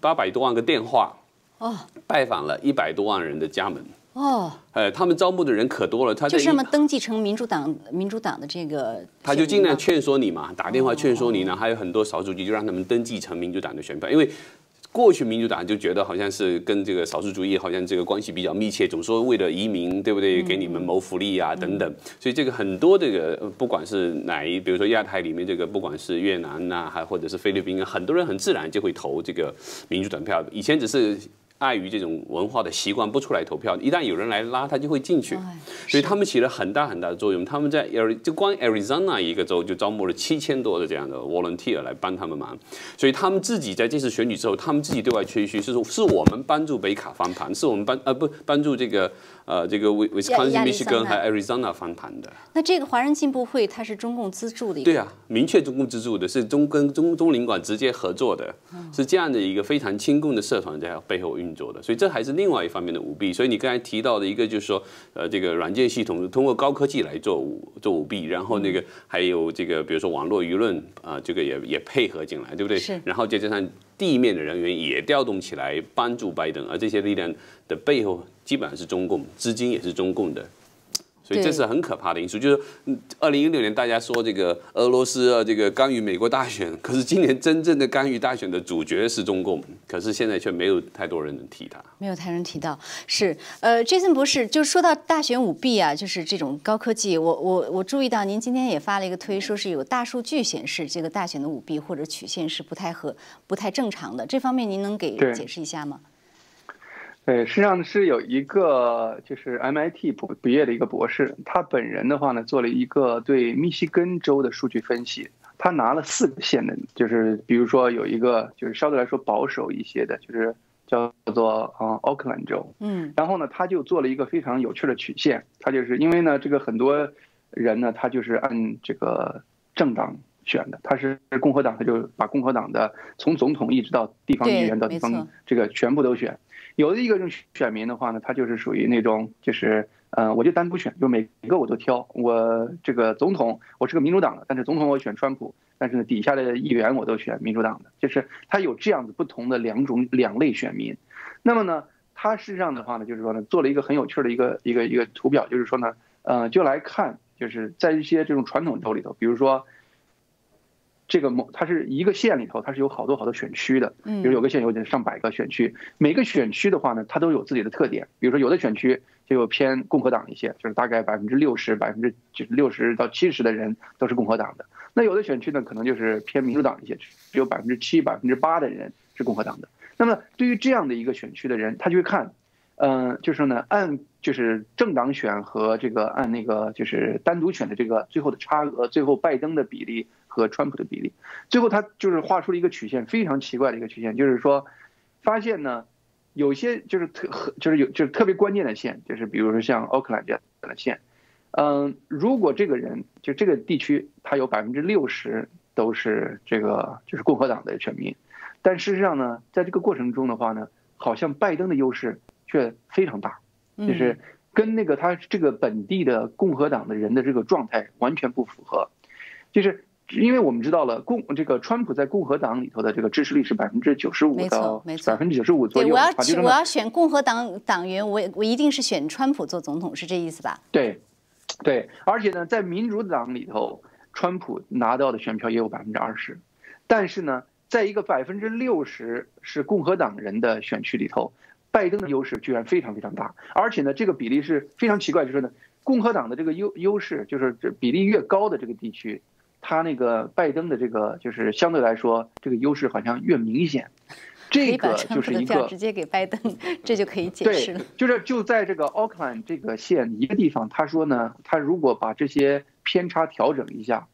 [0.00, 1.12] 八百多万个电话，
[1.58, 3.84] 哦，拜访了一百多万人的家门。
[4.14, 14.30] 哦，哎，他们招募的人可多了，他就是他们登记成民主党，民主党的这个，他就尽量劝说你嘛，打电话劝说你呢，还有很多少数族裔就让他们登记成民主党的选票，因为
[14.92, 20.40] 过去民主党就觉得好像是跟这个少数族裔好像这个关系比较密切，总说为了移民，对不对？
[20.44, 29.52] 给你们谋福利啊等等，所以这个很多这个不管是哪一，比如说亚太里面这个，不管是越南呐，还或者是菲律宾啊，很多人很自然就会投这个
[29.88, 31.18] 民主党票，以前只是。
[31.64, 33.76] 碍于这种文化的习惯，不出来投票。
[33.78, 35.38] 一旦有人来拉，他就会进去。
[35.88, 37.44] 所以他们起了很大很大的作用。
[37.44, 37.88] 他们在
[38.22, 42.56] 就光 Arizona 一个州就招募了七千多的这样的 volunteer 来帮他们忙。
[42.96, 49.10] 所以他们自己在这次选举之后，他们自己对外吹嘘是说，是我们帮助北卡翻盘，是我们帮呃不帮助这个。
[49.46, 52.32] 呃，这个 Wisconsin、Michigan 和 Arizona 翻盘的。
[52.54, 54.82] 那这个华人进步会，它是中共资助的。
[54.82, 58.54] 对啊，明确中共资助的，是中跟中中领馆直接合作的，
[58.92, 61.82] 是这样的一个非常亲共的社团在背后运作的。
[61.82, 63.32] 所以这还是另外一方面的舞弊。
[63.32, 72.78] 所以你刚才提到的一个就是说，呃，这个软件系统通过高科技来做舞做舞弊，然后那个还有这个比如说网络舆论啊，这个也也配合进来，对不对？
[72.78, 72.98] 是。
[73.04, 77.34] 然后再加上地面的人员也调动起来帮助拜登，而这些力量
[77.68, 78.24] 的背后。
[78.44, 80.46] 基本上是中共，资金也是中共的，
[81.24, 82.38] 所以这是很可怕的因素。
[82.38, 82.60] 就是
[83.18, 91.82] 二零一六年大家说这个俄罗斯啊，这个干预美国大选， 可是今年真正的干预大选的主角是中共，可是现在却没有太多人能提他。
[91.98, 106.00] 没有太多人提到，是呃，Jason 博士，就说到大选舞弊啊，就是这种高科技，我我我注意到您今天也发了一个推，说是有大数据显示这个大选的舞弊或者曲线是不太合、不太正常的，这方面您能给解释一下吗？
[106.02, 106.13] 对，
[107.26, 115.28] 实际上是有一个就是 MIT 博毕业的一个博士，他本人的话呢，做了一个对密西根州的数据分析。
[115.56, 120.54] 他拿了四个县的，就是比如说有一个就是相对来说保守一些的，就是
[120.86, 122.74] 叫做啊奥克兰州。
[122.80, 123.14] 嗯。
[123.16, 125.44] 然后呢，他就做了一个非常有趣的曲线。
[125.60, 127.08] 他就是因为呢，这个很多
[127.50, 129.42] 人呢，他就是按这个
[129.74, 130.78] 政党选的。
[130.82, 136.38] 他是共和党，他就把共和党的从总统一直到地方议员到地方这个全部都选。
[136.76, 137.20] 有的一个
[137.54, 142.08] 选民的话呢，他就是属于那种，就是，嗯，我就单独选，就每个我都挑。
[142.14, 150.96] 我这个总统，我是个民主党的，但是总统我选川普，但是呢，底下的议员我都选民主党的，就是他有这样子不同的两种两类选民。
[151.42, 151.84] 那么呢，
[152.14, 159.66] 他事实上的话呢，就是说呢，做了一个很有趣的一个一个一个图表，就是说呢，呃，就来看，就是在一些这种传统州里头，比如说。
[161.06, 168.08] 这个某它是一个县里头，它是有好多好多选区的，比如有个县有上百个选区，每个选区的话呢，它都有自己的特点。
[168.18, 174.64] 比如说有的选区就有偏共和党一些，就是大概百分之六十、百分之就是六十到七十的人都是共和党的。
[174.94, 179.68] 那有的选区呢，可能就是偏民主党一些，只有百分之七、百分之八的人是共和党的。
[179.96, 182.32] 那么对于这样的一个选区的人，他就会看，
[182.76, 190.08] 嗯，就是呢，按就是政党选和这个按那个就是单独选的这个最后的差额，最后拜登的比例。
[190.34, 191.12] 和川普的比例，
[191.48, 194.66] 最后他就是画出了一个曲线，非常奇怪的一个曲线，就是说，
[195.22, 195.84] 发现呢，
[196.32, 200.98] 有些就是特就是有就是特别关键的线，就是比如说像奥克兰这样的线，
[201.52, 208.16] 嗯，如果这个人就这个地区他有百分之六十都是这个就是共和党的选民，
[208.60, 210.66] 但事实上呢，在这个过程中的话呢，
[210.96, 212.18] 好像拜登的优势
[212.48, 213.38] 却非常大，
[213.78, 214.18] 就是
[214.52, 218.90] 跟那个他这个本地的共和党的人的这个状态完全不符合，
[219.52, 219.83] 就是。
[220.10, 225.94] 因为我们知道了共这个川普在共和党里头的这个支持率是百分之九十五到百分之九十五左右。
[225.94, 230.60] 我要我要选共和党党员，我我一定是选川普做总统，是这意思吧？
[230.70, 231.00] 对，
[231.62, 236.38] 对，而且呢，在民主党里头，川普拿到的选票也有百分之二十，
[236.86, 241.32] 但是呢，在一个百分之六十是共和党人的选区里头，
[241.70, 245.50] 拜登的优势居然非常非常大，而且呢，这个比例是非常奇怪，就是呢，
[245.82, 249.22] 共和党的这个优优势就是这比例越高的这个地区。
[249.66, 253.90] 他那个拜登的这个就是相对来说这个优势好像越明显，
[254.50, 256.38] 这个就是一个直接给拜登，
[256.84, 257.80] 这就可以解释了。
[257.96, 264.06] 就是就在这个奥克兰这个县一个地方，他说呢，他如果把这些偏差调整一下，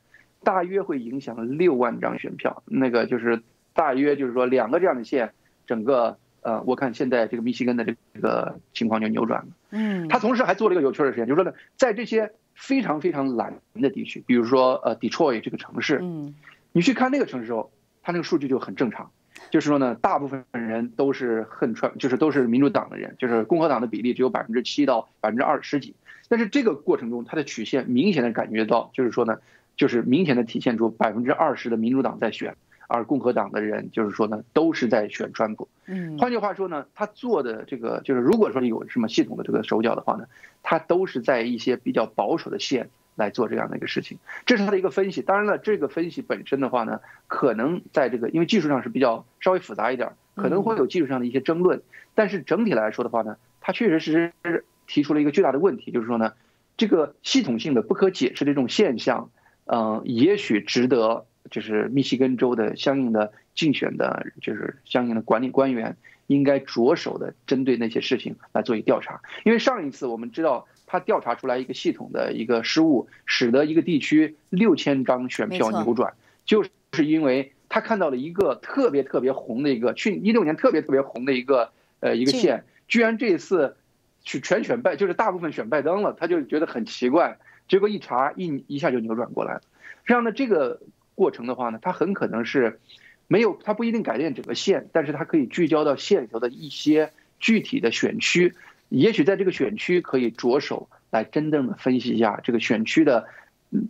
[0.44, 2.62] 大约会影响六万张选票。
[2.66, 3.42] 那个就是
[3.74, 5.32] 大约就是说两个这样的县，
[5.66, 9.48] 整个呃，我看现在这个密西根的这个情况就扭转了。
[9.70, 12.30] 嗯，他同时还做了一个有趣的实验，就是说呢，在这些。
[12.54, 16.34] 非常非常懒的地区，比如说呃，Detroit 这个城市，嗯，
[16.72, 17.70] 你去看那个城市时候，
[18.02, 19.10] 它那个数据就很正常，
[19.50, 25.94] 就是说呢，大部分人都是恨川，就是都是民主党的人，就是共和党的比例只有百分之七到百分之二十几，
[26.28, 29.38] 但是这个过程中，它的曲线明显的感觉到，就是说呢，
[29.76, 32.56] 就是明显的体现出百分之二十的民主党在选。
[32.90, 35.68] 而共和党的人就是说呢，都是在选川普。
[35.87, 40.24] 嗯，换句话说呢，他做的这个就是，如果说有什么系统的这个手脚的话呢，
[40.64, 44.18] 他都是在一些比较保守的县来做这样的一个事情。
[44.44, 45.22] 这是他的一个分析。
[45.22, 46.98] 当然了，这个分析本身的话呢，
[47.29, 51.83] 可能在这个因为技术上是比较稍微复杂一点，可能会有技术上的一些争论。
[52.16, 56.33] 但是整体来说的话呢，他确实是提出了一个巨大的问题，就是说呢，
[56.76, 59.31] 这个系统性的不可解释的这种现象，
[59.66, 61.26] 嗯，也许值得。
[61.50, 69.20] 就是密西根州的相应的竞选的，就是相应的管理官员，应该着手的针对那些事情来做一调查。
[69.44, 83.76] 因为上一次我们知道，他调查出来一个系统的一个失误，使得一个地区六千张选票扭转，就是因为他看到了一个特别特别红的一个去一六年特别特别红的一个呃一个县，居然这一次
[84.22, 87.38] 去全选拜，就是大部分选拜登了，他就觉得很奇怪。
[87.66, 89.62] 结果一查一一下就扭转过来了。
[90.05, 90.81] 这样的这个。
[91.20, 92.80] 过程的话呢，它很可能是
[93.28, 98.54] 没有，它不一定改变整个县，但是它可以聚焦到县里头的一些具体的选区，
[98.88, 103.26] 也许在这个选区可以着手来真正的分析一下这个选区的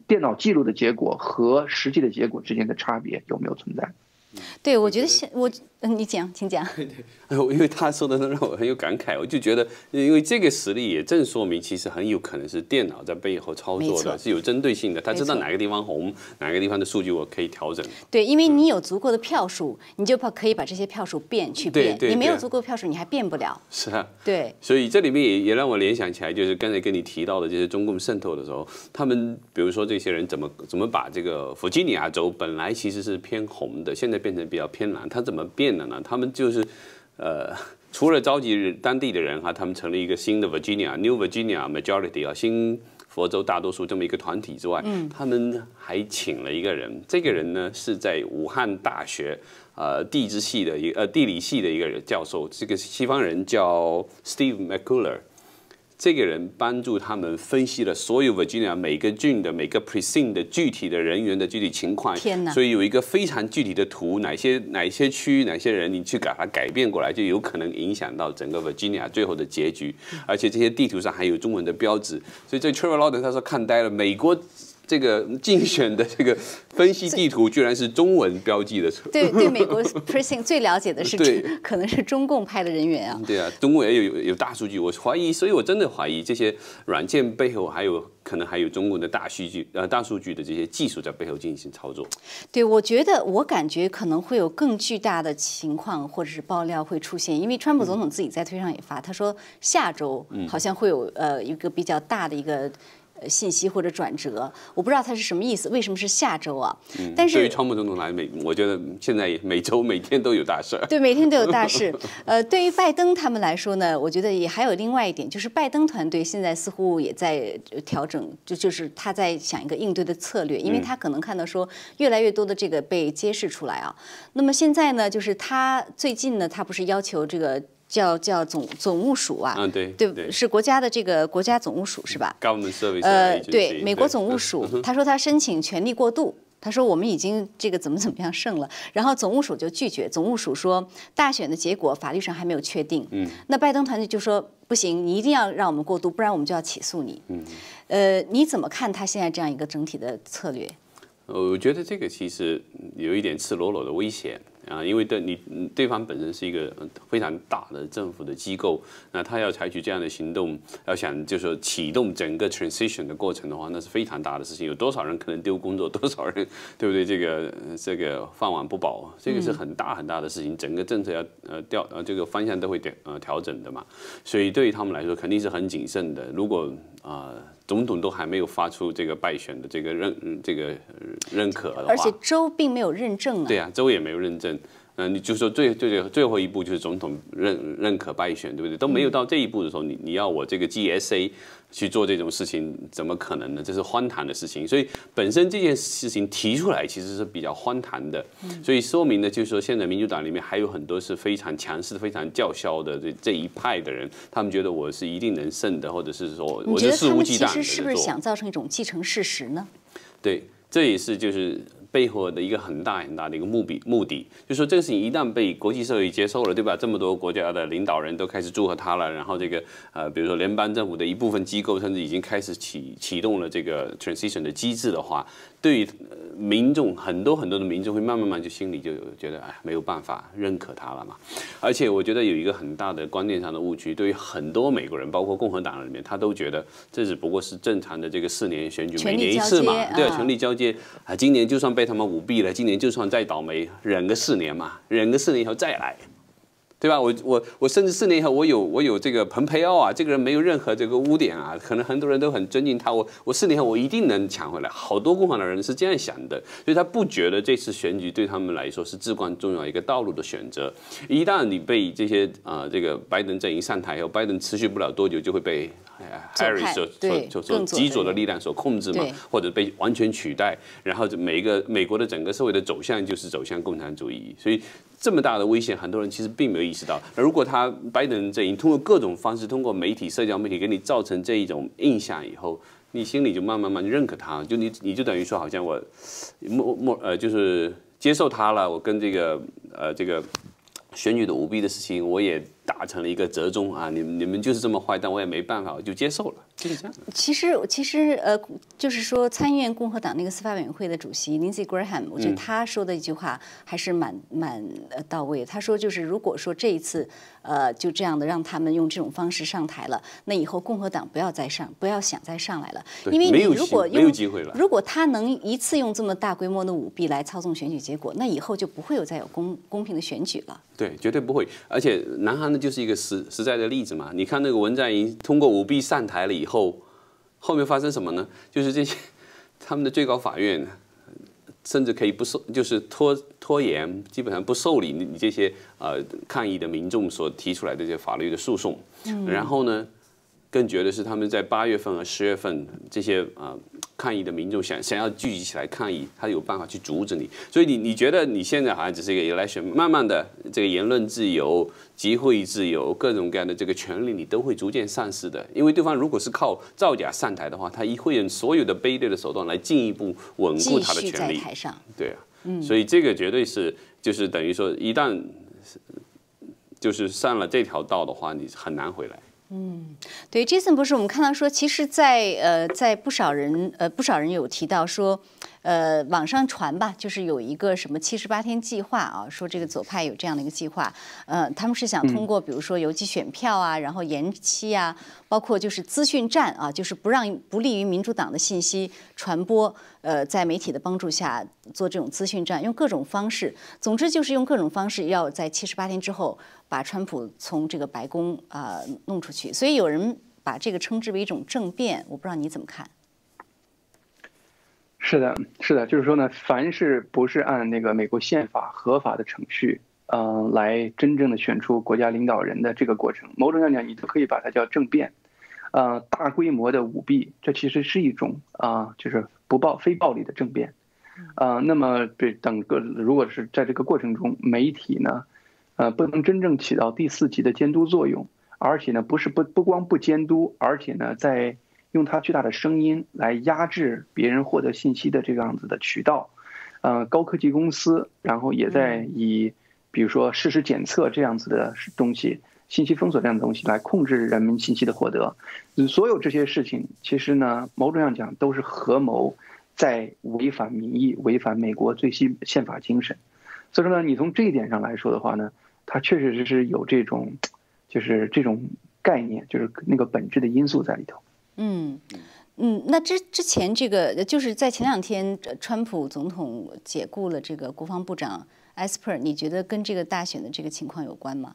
[0.09, 3.93] 电脑记录的结果和实际的结果之间的差别有没有存在。
[4.61, 5.49] 对，我觉得现我。
[5.81, 6.67] 嗯，你讲，请讲。
[6.77, 15.01] 对对，因为他说的让我很有感慨，我就觉得，因为这个实例也正说明，其实很有可能是电脑在背后操作的，是有针对性的。
[15.01, 17.85] 他知道哪个地方红，哪个地方的数据我可以调整。
[18.11, 21.97] 对，因为你有足够的票数，你就可以把这些票数变去变。
[21.97, 23.59] 对你没有足够票数，你还变不了。
[23.71, 24.07] 是啊。
[24.23, 24.55] 对。
[24.61, 36.01] 所以这里面也也让我联想起来，就是刚才跟你提到的这些中共渗透的时候，他们比如说这些人怎么怎么把这个弗吉尼亚州本来其实是偏红的，现在变成比较偏蓝，他怎么变的呢？
[36.05, 36.51] 他们就。
[36.51, 36.67] 是，
[37.17, 37.55] 呃，
[37.93, 49.39] 除了召集当地的人哈，他们成立一个新的 Virginia New Virginia Majority 啊，新佛州大多数这么一个团体之外，嗯，他们还请了一个人，这个人呢是在武汉大学
[49.77, 55.19] 呃地质系的一呃地理系的一个教授，这个西方人叫 Steve McCuller。
[56.01, 69.95] 这个人帮助他们分析了所有 Virginia 每个郡的每个 precinct 的具体的人员的具体情况，天所以有一个非常具体的图，哪些哪些区哪些人，你去把它改变过来，就有可能影响到整个 Virginia 最后的结局。
[70.27, 74.35] 而且这些地图上还有中文的标志，所以这 Trevor Lawrence 他说看呆了，美国。
[74.91, 76.37] 这个竞选的这个
[76.71, 78.91] 分析地图居然是中文标记的。
[79.13, 81.17] 对对，美国 precinct 最了解的是，
[81.63, 83.23] 可能是中共派的人员啊。
[83.25, 86.53] 对啊，中共也有有大数据，我怀疑，所以我真的怀疑这些
[86.87, 92.05] 软件背后还有可能还有中共的大数据呃大数据的这些技术在背后进行操作。
[92.51, 102.69] 对，我觉得我感觉可能会有更巨大的情况或者是爆料会出现，因为川普总统自己在推上也发，他说下周好像会有呃一个比较大的一个。
[103.29, 105.69] 信息或者转折，我不知道他是什么意思。
[105.69, 106.77] 为什么是下周啊？
[106.99, 110.81] 嗯但是对于川普总统来，每我觉得现在每周每天都有大事。
[110.89, 111.95] 对，每天都有大事。
[112.25, 123.95] 呃，对于拜登他们来说呢，我觉得也还有另外一点，就是拜登团队现在似乎也在调整，就就是他在想一个应对的策略，因为他可能看到说越来越多的这个被揭示出来啊。
[124.35, 127.63] 那么现在呢，就是他最近呢，他不是要求这个。
[127.91, 147.43] 叫叫总总务署啊，嗯对对，是国家的这个国家总务署是吧？Government Service 呃，对，美国总务署，他说他申请权力过渡，他说我们已经这个怎么怎么样胜了，然后总务署就拒绝，总务署说大选的结果法律上还没有确定，嗯，那拜登团队就说不行，你一定要让我们过渡，不然我们就要起诉你，嗯，
[147.89, 150.71] 呃，你怎么看他现在这样一个整体的策略？
[151.27, 152.63] 我觉得这个其实
[152.97, 154.41] 有一点赤裸裸的危险。
[154.69, 156.73] 啊，因为对你对方本身是一个
[157.09, 164.67] 非常大的政府的机构，那他要采取这样的行动，要想就是说启动整个 transition 的过程的话，那是非常大的事情。
[164.67, 166.47] 有多少人可能丢工作，多少人
[166.79, 167.05] 对不对？
[167.05, 170.57] 这个这个饭碗不保，这个是很大很大的事情。
[170.57, 173.85] 整个政策要呃调呃这个方向都会调呃调整的嘛，
[174.25, 176.31] 所以对于他们来说肯定是很谨慎的。
[176.33, 177.35] 如果啊。
[177.67, 180.77] 总统都还没有发出这个败选的这个认这个
[181.31, 183.47] 认可的话，而且州并没有认证啊。
[183.47, 184.59] 对啊，州也没有认证。
[184.97, 188.77] 嗯，你就说最最最后一步就是总统认认可败选，对不对？
[188.77, 191.31] 都没有到这一步的时候，你你要我这个 GSA。
[191.71, 193.63] 去做这种事情怎么可能呢？
[193.63, 194.67] 这是荒唐的事情。
[194.67, 198.25] 所以本身这件事情提出来其实是比较荒唐的。
[198.63, 209.69] 所以说明呢，就是说现在民主党里面还有很多是非常强势、非常叫嚣的这这一派的人，他们觉得我是一定能胜的，或者是说我是肆无忌惮的其实是不是想造成一种既成事实呢？
[210.21, 211.61] 对，这也是就是。
[211.91, 216.77] 背后的一个很大很大的一个目的，目的就是说这个事情一旦被国际社会接受了，对吧？
[216.77, 225.27] 这么多国家的领导人都开始祝贺他了，然后这个呃，比如说联邦政府的一部分机构甚至已经开始启启动了这个 transition 的机制的话。
[225.63, 225.89] 对于
[226.37, 231.15] 民众很多很多的民众会慢慢慢就心里就有觉得哎没有办法认可他了嘛，
[231.61, 245.95] 而且我觉得有一个很大的观念上的误区，对于很多美国人，包括共和党里面，他都觉得这只不过是正常的这个四年选举，每年一次嘛，对啊，权力交接啊，今年就算被他们舞弊了，今年就算再倒霉，忍个四年嘛，忍个四年以后再来。
[246.81, 246.99] 对吧？
[246.99, 252.91] 我我我甚至四年以后，我有我有这个蓬佩奥啊，这个人没有任何这个污点啊，可能很多人都很尊敬他。
[252.91, 254.69] 我我四年后我一定能抢回来。
[254.71, 260.73] 好多共和党人是这样想的，所以他不觉得这次选举对他们来说是至关重要一个道路的选择。
[261.07, 265.71] 一旦你被这些啊这个拜登阵营上台以后，拜登持续不了多久就会被
[266.35, 266.89] Harris 所
[267.29, 274.63] 所所极左的力量所控制嘛，或者被完全取代，然后每一个美国的整个社会的走向就是走向共产主义，所以。
[275.01, 277.01] 这么大的危险，很多人其实并没有意识到。
[277.17, 282.61] 那如果他拜登阵营通过各种方式，通过媒体、社交媒体给你造成这一种印象以后，
[282.93, 285.81] 你心里就慢慢慢认可他，就你你就等于说好像我
[286.41, 289.41] 默默呃就是接受他了，我跟这个
[289.73, 290.23] 呃这个
[290.95, 296.35] 选举的舞弊的事情我也达成了一个折中啊，你们你们就是这么坏，但我也没办法，我就接受了。
[296.57, 298.39] 就是这样其实，其实，呃，
[298.77, 305.45] 就是说，参议院共和党那个司法委员会的主席 Lindsey Graham，我觉得他说的一句话还是蛮蛮呃到位。
[305.45, 307.09] 他说，就是如果说这一次，
[307.43, 320.61] 呃，就这样的让他们用这种方式上台了，那以后共和党不要再上，不要想再上来了，因为你如果没有机会了，如果他能一次用这么大规模的舞弊来操纵选举结果，那以后就不会有再有公公平的选举了。
[320.77, 321.47] 对，绝对不会。
[321.69, 324.11] 而且，南韩呢就是一个实实在的例子嘛。
[324.13, 326.83] 你看那个文在寅通过舞弊上台了以后。
[327.43, 328.29] 后，面发生什么呢？
[328.51, 328.95] 就是这些，
[329.59, 330.67] 他们的最高法院
[331.65, 338.79] 甚至可以不受，就是拖拖延，基本上不受理你你这些呃抗议的民众所提出来的这些法律的诉讼。
[339.27, 339.87] 然后呢，
[340.51, 343.57] 更绝的是他们在八月份和十月份这些啊。
[343.97, 347.29] 抗议的民众想想要聚集起来抗议，他有办法去阻止你。
[347.51, 355.47] 所以你你觉得你现在好像只是一个 election，慢慢的这个言论自由、集会自由、各种各样的这个权利，你都会逐渐丧失的。
[355.55, 361.37] 因为对方如果是靠造假上台的话，他一会用所有的卑劣的手段来进一步稳固他的权利。
[361.37, 365.23] 台上，对啊，嗯所以这个绝对是就是等于说，一旦
[366.81, 369.21] 就是上了这条道的话，你很难回来。
[369.51, 369.97] 嗯，
[370.31, 375.21] 对，Jason 博士，我们看到说，其实，在呃，在不少人呃，不少人有提到说。
[375.63, 380.93] 呃，网上传吧，就是有一个什么七十八天计划啊，说这个左派有这样的一个计划，
[381.27, 384.97] 呃，他们是想通过比如说邮寄选票啊，然后延期啊，
[385.29, 391.45] 包括就是资讯战啊，就是不让不利于民主党的信息传播，呃，在媒体的帮助下
[391.75, 396.39] 做这种资讯战，用各种方式，总之就是用各种方式要在七十八天之后
[396.69, 402.89] 把川普从这个白宫啊弄出去，所以有人把这个称之为一种政变，我不知道你怎么看。
[405.03, 415.13] 是的，是的，就是说呢，凡是不是按那个美国宪法合法的程序，嗯，来真正的选出国家领导人的这个过程，某种意义上讲，你都可以把它叫政变，
[415.73, 420.75] 呃，大规模的舞弊，这其实是一种啊，就是不暴非暴力的政变，
[421.35, 425.25] 啊，那么对整个如果是在这个过程中，媒体呢，
[425.77, 428.29] 呃，不能真正起到第四级的监督作用，
[428.59, 431.57] 而且呢，不是不不光不监督，而且呢，在
[431.93, 436.31] 用它巨大的声音来压制别人获得信息的这个样子的渠道，
[436.83, 439.53] 呃，高科技公司，然后也在以，
[439.91, 445.37] 比如说事实检测这样子的东西，信息封锁这样的东西来控制人们信息的获得。
[445.89, 449.37] 所有这些事情，其实呢，某种上讲都是合谋
[449.75, 453.17] 在违反民意、违反美国最新宪法精神。
[453.73, 455.51] 所以说呢，你从这一点上来说的话呢，
[455.87, 457.33] 它确确实实有这种，
[457.89, 458.63] 就是这种
[459.03, 461.21] 概念，就是那个本质的因素在里头。
[461.57, 462.01] 嗯
[462.57, 471.55] 嗯，那之之前这个就是在前两天，川普总统解雇了这个国防部长埃斯珀，你觉得跟这个大选的这个情况有关吗？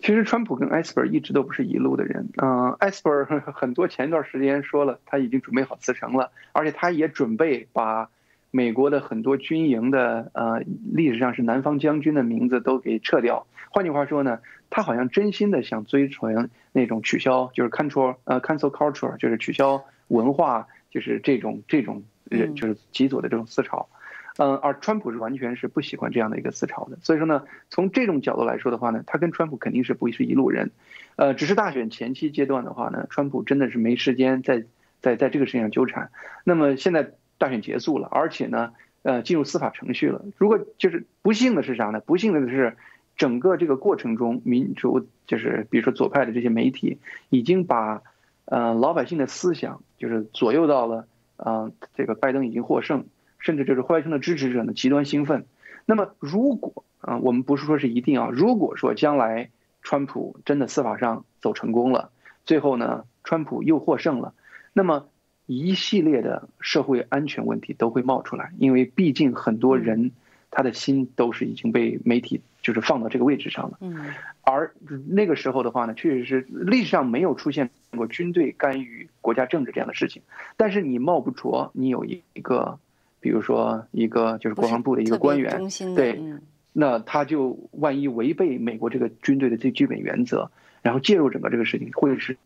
[0.00, 2.28] 其实川普跟埃斯珀一直都不是一路的人。
[2.40, 8.08] 嗯，埃斯珀很多前一段时间说了，他已经准备好辞呈了，而且他也准备把
[8.50, 13.46] 美国的很多军营的呃历史上是南方将军的名字都给撤掉。
[13.70, 14.38] 换句话说呢，
[14.70, 23.88] 他好像真心的想追存那种取消，就是 control 呃 cancel culture，就是取消文化，就是这种这种呃就是极左的这种思潮，
[24.36, 26.98] 嗯，而川普是完全是不喜欢这样的一个思潮的。
[27.02, 30.70] 所以说呢，从这种角度来说的话呢，他跟川普肯定是不是一路人，
[31.16, 34.64] 呃，只是大选前期阶段的话呢，川普真的是没时间在
[35.00, 36.10] 在在这个事情上纠缠。
[36.44, 40.24] 那么现在大选结束了，而且呢，呃，进入司法程序了。
[40.36, 42.00] 如果就是不幸的是啥呢？
[42.00, 42.76] 不幸的是。
[43.18, 46.98] 整个这个过程中，民主就是比如说左派的这些媒体，
[47.30, 48.00] 已经把，
[48.44, 53.06] 呃老百姓的思想就是左右到了，呃这个拜登已经获胜，
[53.40, 55.46] 甚至就是拜登的支持者呢极端兴奋。
[55.84, 59.50] 那么如果啊我们不是说是一定啊，如果说将来
[59.82, 62.12] 川普真的司法上走成功了，
[62.46, 64.32] 最后呢川普又获胜了，
[64.72, 65.08] 那么
[65.46, 70.12] 一系列的社会安全问题都会冒出来，因为毕竟很多人。
[70.50, 74.72] 他的心都是已经被媒体就是放到这个位置上了，嗯，而
[75.06, 80.22] 那个时候的话呢，确实是历史上没有出现过军队干预国家政治这样的事情，
[80.56, 82.78] 但是你冒不着你有一个，
[83.20, 86.20] 比如说一个就是国防部的一个官员，对，
[86.72, 90.50] 那他就万一违背美国这个军队的最基本原则。
[90.88, 92.38] 然后介入整个这个事情，会使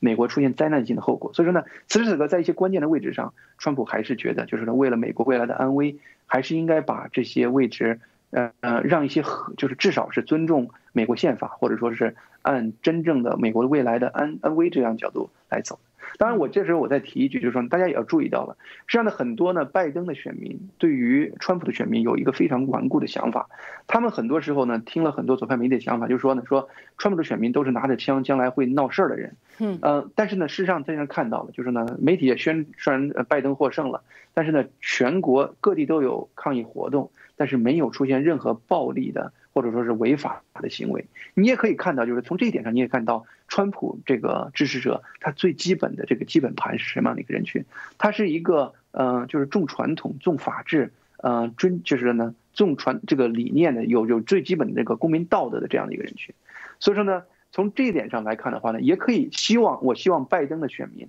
[0.00, 1.32] 美国出现灾难性的后果。
[1.32, 5.94] 所以说呢，此时此刻在一些关键的位置上，川普还是觉得，就是呢为了美国未来的安危，
[6.26, 15.78] 还是应该把这些位置，呃呃，让一些和就是至少是尊重美国宪法，或者说是按真正的美国的未来的安安危这样角度来走。
[16.16, 18.56] 当然，我这时候我再提一句，就是说大家也要注意到了，
[18.86, 23.48] 实际上呢，很多呢，拜登的选民对于川普的选民有一个非常顽固的想法，
[23.86, 34.02] 他们很多时候呢，听了很多左派媒体的想法，就是说呢，说川普的选民都是拿着枪将来会闹事儿的人，嗯，呃，但是呢，事实上在这看到了，就是呢，媒体也宣传拜登获胜了，
[34.34, 39.32] 但是呢，全国各地都有抗议活动，但是没有出现任何暴力的。
[39.54, 47.64] 或者说是违法的行为，你也可以看到，就是从这一点上，你也看到川普这个支持者，他最基本的这个基本盘是什么样的一个人群？
[47.96, 56.34] 他是一个，嗯，就是重传统、重法治，嗯，尊就是呢，重传这个理念的，有有最基本的这个公民道德的这样的一个人群。
[56.80, 61.06] 所以说呢，从这一点上来看的话呢，也可以希望，我希望拜登的选民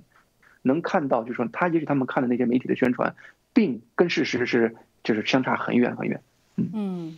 [0.61, 3.15] 能看到，就是说他也许他们看的那些媒体的宣传，
[3.53, 6.21] 并跟事实是就是相差很远很远。
[6.57, 7.17] 嗯。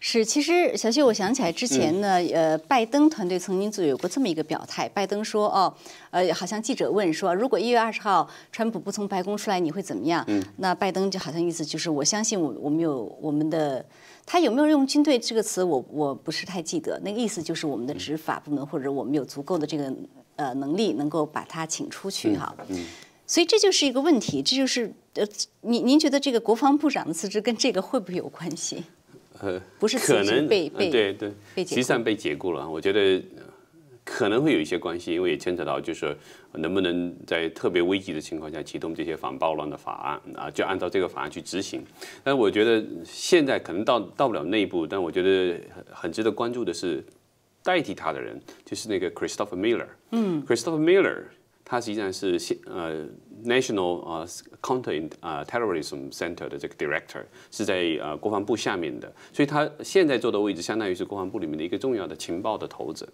[0.00, 4.88] 是，其实小谢，我想起来之前呢，呃，拜登团队曾经就有过这么一个表态。
[4.88, 5.72] 拜登说：“哦，
[6.10, 13.84] 呃，好像记者问说，如果一月二十号川普不从白宫出来，你会怎么样？”嗯，那拜登就好像意思就是，我相信我我们有我们的，
[14.24, 17.00] 他有没有用军队这个词，我我不是太记得。
[17.04, 19.92] 那个意思就是我们的执法部门或者我们有足够的这个
[20.36, 22.54] 呃能力，能够把他请出去哈。
[22.68, 22.84] 嗯，
[23.26, 25.26] 所以这就是一个问题，这就是呃，
[25.62, 28.84] 您您觉得这个国防部长的辞职跟这个会不会有关系？
[29.40, 32.68] 呃，不是可能被被对对，被实际上被解雇了。
[32.68, 33.22] 我觉得
[34.04, 36.16] 可能会有一些关系，因为也牵扯到就是
[36.52, 41.84] 能不能在特别危急的情况下启动这些反暴乱的法案啊，就按照这个法案去执行。
[42.24, 45.60] 但我觉得现在可能到到不了那一步，但我觉得
[45.90, 47.04] 很值得关注的是
[47.62, 49.86] 代替他的人，就是那个 Christopher Miller。
[50.12, 51.24] 嗯，Christopher Miller。
[51.68, 53.06] 他实际上是呃
[53.44, 54.26] National 呃
[54.62, 63.06] Counter 呃 Terrorism Center 的这个 Director，是在呃国防部下面的，所以他现在坐的位置相当于是国防部里面的一个重要的情报的头子。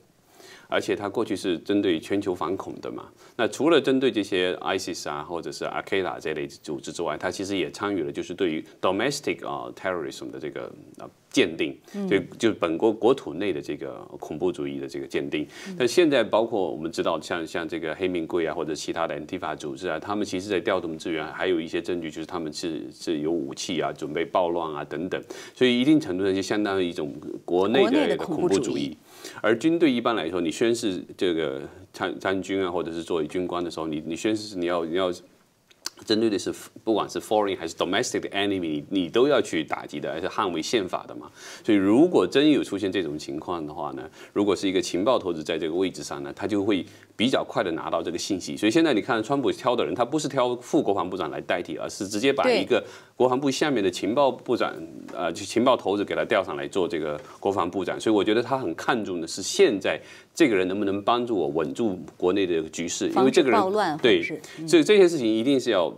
[0.69, 3.09] 而且它过去是针对全球反恐的嘛？
[3.37, 11.77] 那除了针对这些 ISIS 啊，或者是 Al Qaeda 这类组织之外，它其实也参与了，就是对于 domestic 啊 terrorism 的这个啊鉴定，
[12.09, 15.47] 就就是本国国土内的这个恐怖主义的这个鉴定。
[15.77, 25.23] 但现在包括我们知道，像像这个黑名贵啊，或者其他的 Antifa 组织啊，他们其实在调动资源，还有一些证据就是他们是是有武器啊，准备暴乱啊等等。
[25.55, 27.12] 所以一定程度上就相当于一种
[27.45, 28.97] 国内的一个恐怖主义。
[29.41, 31.62] 而军队一般来说，你宣誓这个
[31.93, 35.12] 参参军啊，或者是作为军官的时候，你你宣誓你要你要。
[36.05, 36.53] 针对的是
[36.83, 41.31] 不管是 foreign 还是 domestic 的 enemy，你你都要去打击的，而且捍卫宪法的嘛。
[41.64, 46.85] 所以如果真有出现这种情况的话呢，如果是一个情报头子在这个位置上呢，他就会
[47.17, 48.57] 比较快的拿到这个信息。
[48.57, 52.83] 所以现在你看，川普挑的人，他不是挑副国防部长来代替，而是直接把一个
[53.17, 54.75] 国防部下面的情报部长，
[55.12, 58.01] 呃，就情报头子给他调上来做这个国防部长。
[58.01, 60.01] 所以我觉得他很看重的是现在
[60.35, 63.61] 这个人能不能帮助我稳住国内的局势，因为这个人
[64.03, 64.23] 对，
[64.67, 65.93] 所以这些事情一定是要。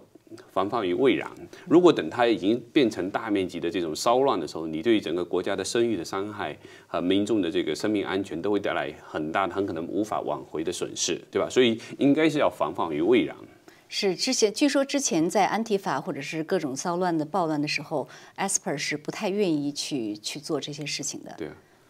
[0.52, 1.30] 防范于未然。
[1.66, 6.56] 如果等它已经变成大面积的这种骚乱的时候，你对于整个国家的声誉的伤害
[6.86, 11.48] 和民众的这个生命安全都会带来很大的、很可能无法挽回的损失，对吧？
[11.48, 13.36] 所以应该是要防范于未然。
[13.88, 21.34] 是之前据说之前在安提法或者是各种骚乱的暴乱的时候，Asper 是不太愿意去去做这些事情的。
[21.38, 21.48] 对。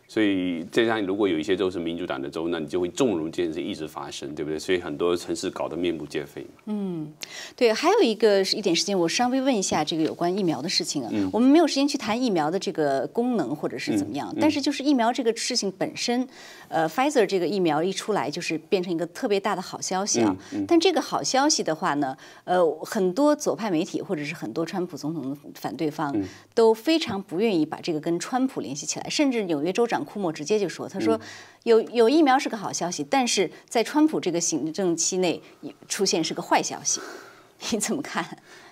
[0.08, 4.56] 所以这样，如果有一些州是民主党的州，那你就会纵容这件事一直发生，对不对？
[4.56, 6.46] 所以很多城市搞得面目皆非。
[6.66, 7.12] 嗯，
[7.56, 7.72] 对。
[7.72, 11.10] 还有一个一点时间，我稍微问一下这个有关疫苗的事情啊。
[11.12, 11.28] 嗯。
[11.32, 16.26] 我们没有时间去谈疫苗的这个功能或者是怎么样，但是就是疫苗这个事情本身，
[16.68, 20.36] 呃，Pfizer 这个疫苗一出来就是变成一个特别大的好消息啊。
[20.52, 20.64] 嗯。
[20.68, 26.16] 但这个好消息的话呢，呃，很多左派媒体或者是很多川普总统的反对方
[26.54, 29.95] 都非常不愿意把这个跟川普联系起来，甚至纽约州长。
[30.04, 31.20] 库莫直接就说：“他说
[31.64, 35.42] 有有疫苗是个好消息，但是在川普这个行政期内
[35.88, 37.00] 出现是个坏消息，
[37.70, 38.24] 你怎么看？”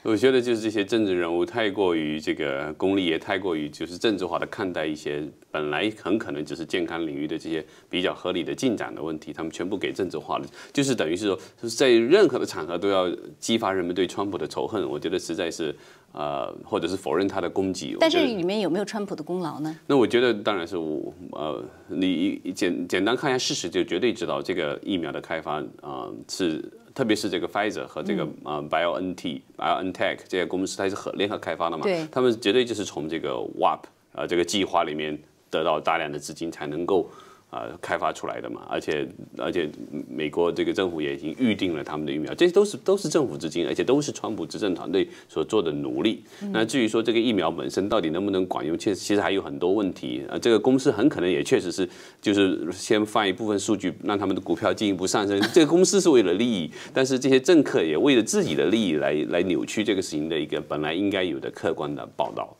[0.02, 14.86] 我觉得就是这些政治人物太过于这个功利，也太过于就是政治化的看待一些本来很可能只是健康领域的这些比较合理的进展的问题，他们全部给政治化了，就是等于是说在任何的场合都要激发人们对川普的仇恨。
[14.88, 15.74] 我觉得实在是。
[16.14, 19.76] 呃，或者是否认他的攻击，但是里面有没有川普的功劳呢？
[19.88, 31.82] 那我觉得当然是我呃，你简简单看一下事实，就绝对知道这个疫苗的开发啊，是特别是这个 Pfizer 和这个呃 BioNT、BioNTech 这些公司，它是合联合开发的嘛？
[31.82, 33.80] 对，他们绝对就是从这个 WAP
[34.12, 35.18] 呃这个计划里面
[35.50, 37.10] 得到大量的资金，才能够。
[37.54, 39.06] 啊，开发出来的嘛，而且
[39.38, 39.70] 而且
[40.08, 46.24] 美国这个政府也已经预定了他们的疫苗，这些都是都是政府资金，而且都是川普执政团队所做的努力。
[46.50, 50.24] 那至于说这个疫苗本身到底能不能管用，其实其实还有很多问题。
[50.28, 51.88] 啊，这个公司很可能也确实是
[52.20, 55.40] 就是先放一部分数据，让他们的股票进一步上升。
[55.54, 62.52] 这个公司是为了利益，但是这些政客也为了自己的利益来来扭曲这个事情的一个本来应该有的客观的报道。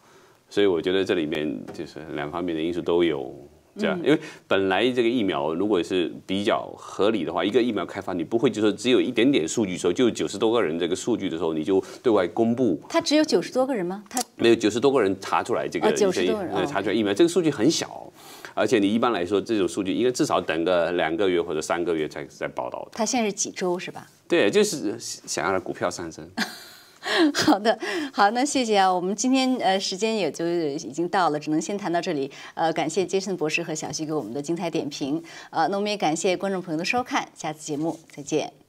[0.49, 3.35] 所以我觉得这里面就是两方面的因素都有。
[3.77, 12.81] 这样，因为本来这个疫苗如果是比较合理的话，一个疫苗开发你不会就说只有一点点数据时候，就九十多个人这个数据的时候，你就对外公布。
[12.89, 14.05] 他只有九十多个人吗？
[14.09, 18.12] 他没有九十多个人查出来这个九十多人查出来疫苗，这个数据很小，
[18.55, 22.87] 而且你一般来说这种数据应该至少等个两个月或者三个月才才报道。
[22.93, 24.07] 他现在是几周是吧？
[24.29, 26.29] 对，就是想让股票上升。
[27.35, 27.79] 好的，
[28.13, 28.93] 好，那谢谢啊。
[28.93, 32.31] 我们今天呃时间也就已经到了，只能先谈到这里。
[32.55, 35.23] 呃，感谢杰森博士和小徐给我们的精彩点评。
[35.51, 38.64] 呃，那我们也感谢观众朋友的收看，下次节目再见。